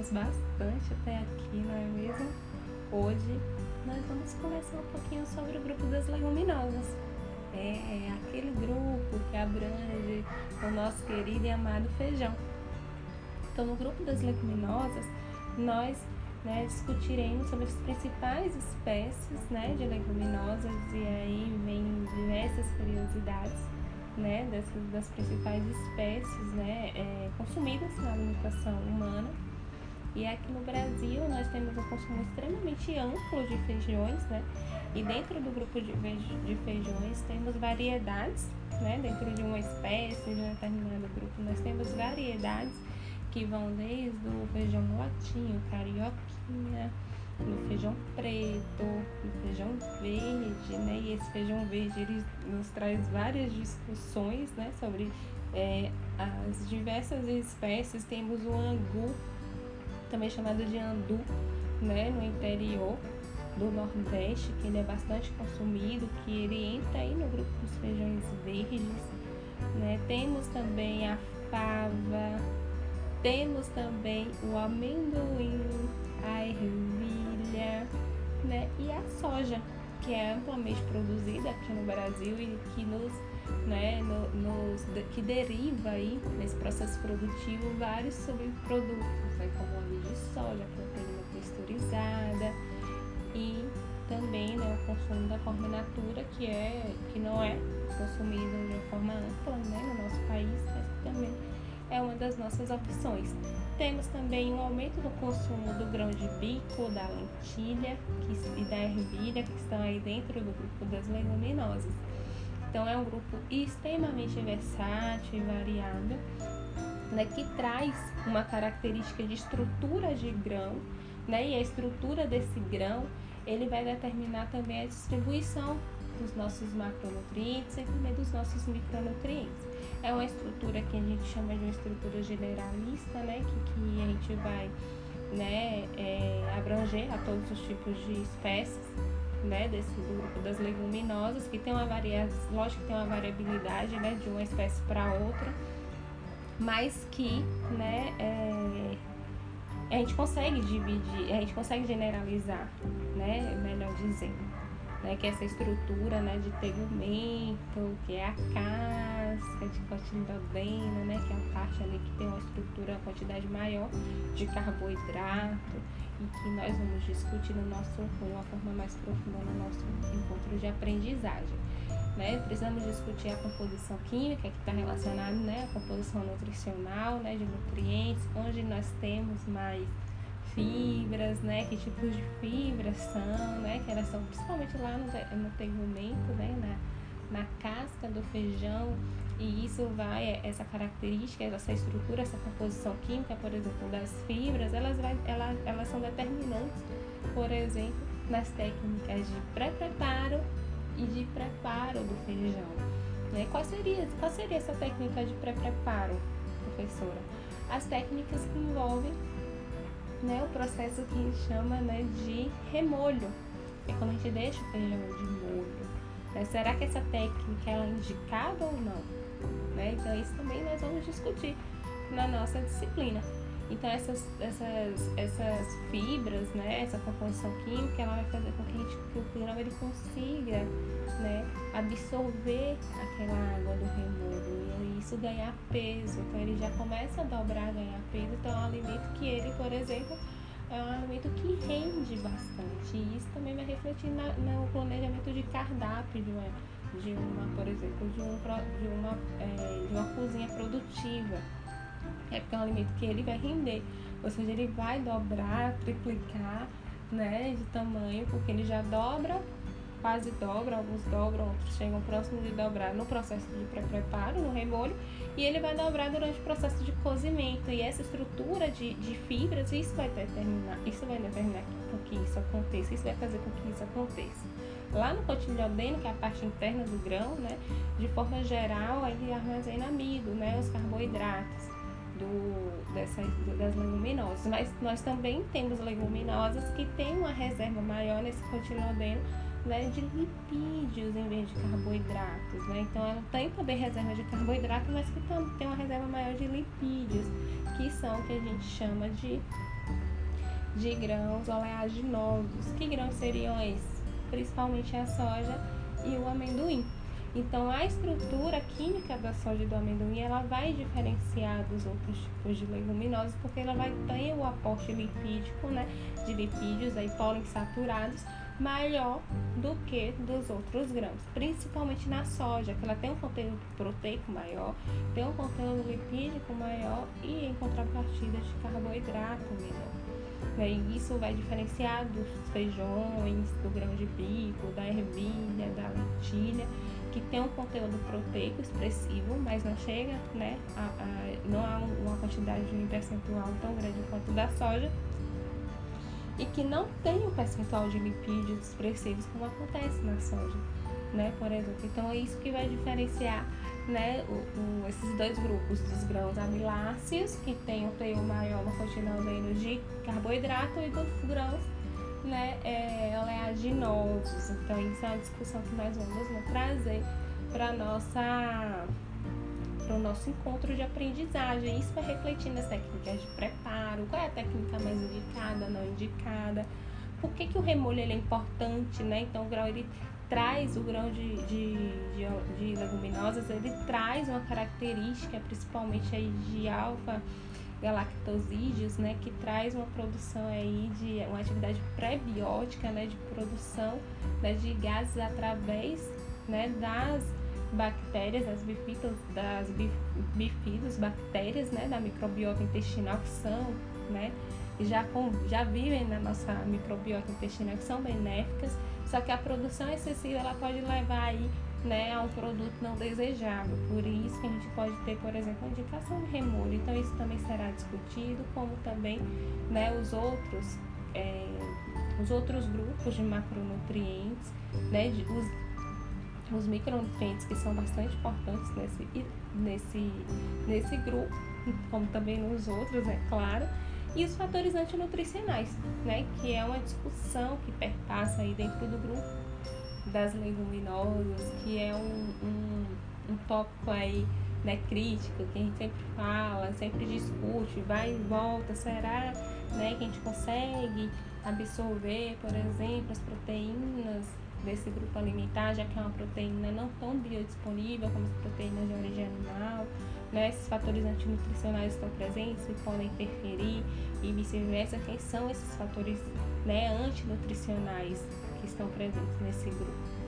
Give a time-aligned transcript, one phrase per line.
[0.00, 2.26] Caminhamos bastante até aqui, não é mesmo?
[2.90, 3.40] Hoje
[3.86, 6.96] nós vamos conversar um pouquinho sobre o grupo das leguminosas.
[7.52, 10.24] É, é aquele grupo que abrange
[10.62, 12.34] o nosso querido e amado feijão.
[13.52, 15.04] Então, no grupo das leguminosas,
[15.58, 15.98] nós
[16.44, 23.60] né, discutiremos sobre as principais espécies né, de leguminosas e aí vem diversas curiosidades
[24.16, 29.28] né, dessas, das principais espécies né, é, consumidas na alimentação humana.
[30.14, 34.42] E aqui no Brasil nós temos um consumo extremamente amplo de feijões, né?
[34.94, 35.92] E dentro do grupo de,
[36.64, 38.48] feijões temos variedades,
[38.80, 38.98] né?
[39.00, 42.74] Dentro de uma espécie, de um determinado grupo, nós temos variedades
[43.30, 46.90] que vão desde o feijão latinho, carioquinha,
[47.38, 49.68] no feijão preto, no feijão
[50.02, 51.00] verde, né?
[51.04, 54.72] E esse feijão verde ele nos traz várias discussões, né?
[54.80, 55.10] Sobre
[55.54, 58.04] é, as diversas espécies.
[58.04, 59.14] Temos o angu,
[60.10, 61.20] também chamado de andu,
[61.80, 62.10] né?
[62.10, 62.96] No interior
[63.56, 68.24] do Nordeste, que ele é bastante consumido, que ele entra aí no grupo dos feijões
[68.44, 68.82] verdes,
[69.76, 70.00] né?
[70.06, 71.18] Temos também a
[71.50, 72.42] fava,
[73.22, 75.60] temos também o amendoim,
[76.24, 77.86] a ervilha,
[78.44, 78.68] né?
[78.78, 79.60] E a soja,
[80.00, 83.12] que é amplamente produzida aqui no Brasil e que nos,
[83.70, 90.66] né, no, que deriva aí nesse processo produtivo vários subprodutos, né, como óleo de soja,
[90.74, 92.52] proteína texturizada
[93.32, 93.64] e
[94.08, 97.56] também né, o consumo da forma natura, que é que não é
[97.96, 101.32] consumido de forma ampla né, no nosso país, mas também
[101.90, 103.34] é uma das nossas opções.
[103.78, 108.76] Temos também um aumento do consumo do grão de bico, da lentilha que, e da
[108.76, 111.92] ervilha, que estão aí dentro do grupo das leguminosas.
[112.70, 116.14] Então é um grupo extremamente versátil e variado,
[117.10, 117.92] né, que traz
[118.24, 120.76] uma característica de estrutura de grão,
[121.26, 123.06] né, e a estrutura desse grão
[123.44, 125.76] ele vai determinar também a distribuição
[126.20, 129.66] dos nossos macronutrientes e também dos nossos micronutrientes.
[130.02, 133.38] É uma estrutura que a gente chama de uma estrutura generalista, né?
[133.38, 134.70] Que, que a gente vai
[135.32, 138.94] né, é, abranger a todos os tipos de espécies
[139.44, 144.16] né, desse grupo das leguminosas, que tem uma variedade, lógico que tem uma variabilidade né,
[144.22, 145.52] de uma espécie para outra,
[146.58, 147.44] mas que
[147.76, 148.96] né, é,
[149.90, 152.68] a gente consegue dividir, a gente consegue generalizar,
[153.16, 154.50] né, melhor dizendo
[155.02, 158.34] né, que essa estrutura né, de tegumento, que é a
[159.36, 163.46] casca de cotiledona, né, que é a parte ali que tem uma estrutura, uma quantidade
[163.48, 163.88] maior
[164.34, 165.76] de carboidrato
[166.20, 170.58] e que nós vamos discutir no nosso, de uma forma mais profunda no nosso encontro
[170.58, 171.58] de aprendizagem.
[172.16, 172.38] Né?
[172.46, 178.28] Precisamos discutir a composição química que está relacionada né, à composição nutricional, né, de nutrientes,
[178.34, 179.86] onde nós temos mais
[180.54, 181.64] fibras, né?
[181.66, 183.80] Que tipos de fibras são, né?
[183.84, 185.06] Que elas são principalmente lá no,
[185.42, 186.56] no tegumento, né?
[186.60, 186.76] Na,
[187.30, 188.94] na casca do feijão.
[189.38, 194.98] E isso vai, essa característica, essa estrutura, essa composição química, por exemplo, das fibras, elas,
[194.98, 196.84] vai, elas, elas são determinantes,
[197.32, 197.94] por exemplo,
[198.28, 200.40] nas técnicas de pré-preparo
[200.98, 202.68] e de preparo do feijão.
[203.32, 203.46] Né?
[203.50, 206.20] Qual, seria, qual seria essa técnica de pré-preparo,
[206.64, 207.18] professora?
[207.70, 209.12] As técnicas que envolvem
[210.22, 213.30] né, o processo que chama né, de remolho,
[213.88, 215.89] é quando a gente deixa o feijão de molho.
[216.50, 219.20] Será que essa técnica ela é indicada ou não?
[219.74, 219.96] Né?
[219.98, 221.56] Então isso também nós vamos discutir
[222.10, 223.20] na nossa disciplina.
[223.70, 228.96] Então essas, essas, essas fibras, né, essa composição química, ela vai fazer com que, gente,
[229.12, 230.58] que o grão ele consiga
[231.20, 236.20] né, absorver aquela água do remolho e isso ganhar peso.
[236.20, 238.32] Então ele já começa a dobrar, ganhar peso.
[238.32, 240.18] Então é um alimento que ele, por exemplo,
[240.70, 242.96] é um alimento que rende bastante.
[242.96, 246.44] E isso também vai refletir na, no planejamento de cardápio de uma,
[247.02, 251.38] de uma por exemplo, de, um, de, uma, é, de uma cozinha produtiva
[252.30, 253.82] é porque é um alimento que ele vai render,
[254.22, 256.66] ou seja, ele vai dobrar, triplicar,
[257.10, 259.40] né, de tamanho, porque ele já dobra,
[260.00, 264.96] quase dobra, alguns dobram, outros chegam próximo de dobrar no processo de pré-preparo, no remolho,
[265.36, 267.70] e ele vai dobrar durante o processo de cozimento.
[267.70, 272.38] E essa estrutura de, de fibras, isso vai determinar, isso vai determinar com que isso
[272.38, 274.46] aconteça, isso vai fazer com que isso aconteça.
[274.92, 277.56] Lá no cotiledeno, que é a parte interna do grão, né,
[277.98, 281.68] de forma geral, ele armazena amido, né, os carboidratos
[282.18, 283.26] do, dessas,
[283.56, 289.20] das leguminosas, mas nós também temos leguminosas que têm uma reserva maior nesse cotiledeno
[289.66, 292.80] né, de lipídios em vez de carboidratos, né?
[292.80, 295.20] Então ela tem também reserva de carboidrato, mas que
[295.58, 297.26] tem uma reserva maior de lipídios,
[297.76, 299.40] que são o que a gente chama de,
[300.76, 302.72] de grãos oleaginosos.
[302.78, 304.02] Que grãos seriam esses?
[304.30, 305.60] Principalmente a soja
[306.04, 306.84] e o amendoim.
[307.32, 312.58] Então, a estrutura química da soja e do amendoim ela vai diferenciar dos outros tipos
[312.58, 315.86] de leguminosas porque ela vai ter o aporte lipídico, né,
[316.26, 318.24] de lipídios aí poliinsaturados
[318.60, 319.20] maior
[319.56, 324.74] do que dos outros grãos, principalmente na soja, que ela tem um conteúdo proteico maior,
[325.14, 329.90] tem um conteúdo lipídico maior e em contrapartida de carboidrato menor.
[330.58, 336.66] E isso vai diferenciar dos feijões, do grão de bico, da ervilha, da lentilha
[337.12, 342.16] que tem um conteúdo proteico expressivo, mas não chega, né, a, a, não há uma
[342.16, 344.90] quantidade de percentual tão grande quanto da soja,
[346.40, 350.56] e que não tem um percentual de lipídios expressivos como acontece na soja,
[351.12, 351.84] né, por exemplo.
[351.84, 353.46] Então é isso que vai diferenciar,
[353.86, 358.72] né, o, o, esses dois grupos dos grãos amiláceos, que tem um teor maior no
[358.72, 361.60] cotidiano de carboidrato, e dos grãos
[362.24, 364.50] né, é, oleaginosos.
[364.50, 367.02] Então, isso é uma discussão que nós vamos né, trazer
[367.52, 368.86] para nossa
[369.90, 371.80] para o nosso encontro de aprendizagem.
[371.80, 376.64] Isso vai refletir nas técnicas de preparo, qual é a técnica mais indicada, não indicada,
[377.20, 379.22] por que, que o remolho ele é importante, né?
[379.22, 379.84] Então o grão ele
[380.28, 381.74] traz o grão de, de,
[382.14, 387.20] de, de leguminosas, ele traz uma característica, principalmente aí de alfa
[387.82, 393.98] galactosídeos, né, que traz uma produção aí de uma atividade pré-biótica, né, de produção
[394.42, 396.12] né, de gases através,
[396.46, 397.24] né, das
[397.72, 399.68] bactérias, das bifitas, das
[400.34, 403.74] bifidos, bactérias, né, da microbiota intestinal que são,
[404.10, 404.32] né,
[404.80, 408.76] já com, já vivem na nossa microbiota intestinal que são benéficas,
[409.06, 411.50] só que a produção excessiva ela pode levar aí
[411.84, 413.70] né, a um produto não desejado.
[413.88, 416.74] Por isso que a gente pode ter, por exemplo, indicação de remolho.
[416.74, 419.18] Então isso também será discutido, como também
[419.70, 420.78] né, os outros
[421.14, 421.46] é,
[422.22, 424.52] os outros grupos de macronutrientes,
[424.90, 425.69] né, os,
[426.56, 430.12] os micronutrientes que são bastante importantes nesse, nesse,
[430.66, 431.34] nesse grupo,
[431.90, 433.66] como também nos outros, é claro,
[434.16, 439.28] e os fatores antinutricionais, né, que é uma discussão que perpassa aí dentro do grupo
[440.06, 442.86] das leguminosas, que é um, um,
[443.30, 444.26] um tópico aí
[444.64, 449.32] né, crítico, que a gente sempre fala, sempre discute, vai e volta, será
[449.72, 451.10] né, que a gente consegue
[451.44, 454.24] absorver, por exemplo, as proteínas
[454.64, 458.94] desse grupo alimentar, já que é uma proteína não tão biodisponível como as proteínas de
[458.94, 459.86] origem animal,
[460.32, 463.82] né, esses fatores antinutricionais estão presentes e podem interferir
[464.22, 466.20] e vice-versa, quem são esses fatores
[466.64, 468.24] né, antinutricionais
[468.60, 470.20] que estão presentes nesse grupo.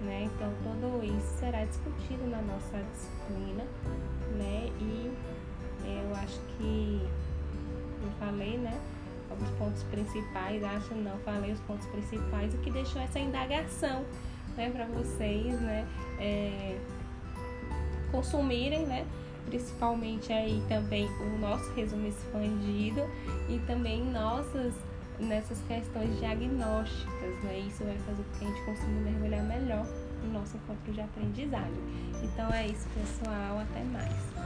[0.00, 0.24] Né?
[0.24, 3.64] Então, tudo isso será discutido na nossa disciplina,
[4.36, 4.70] né?
[4.78, 5.12] E
[5.86, 7.00] eu acho que
[8.02, 8.78] eu falei, né?
[9.30, 14.04] alguns pontos principais, acho não, falei os pontos principais, o que deixou essa indagação
[14.56, 15.86] né, para vocês né,
[16.18, 16.78] é,
[18.10, 19.06] consumirem, né?
[19.46, 23.00] Principalmente aí também o nosso resumo expandido
[23.48, 24.74] e também nossas
[25.18, 27.58] nessas questões diagnósticas, né?
[27.60, 29.86] Isso vai fazer com que a gente consiga mergulhar melhor
[30.22, 31.82] no nosso encontro de aprendizagem.
[32.22, 33.58] Então é isso, pessoal.
[33.58, 34.36] Até mais.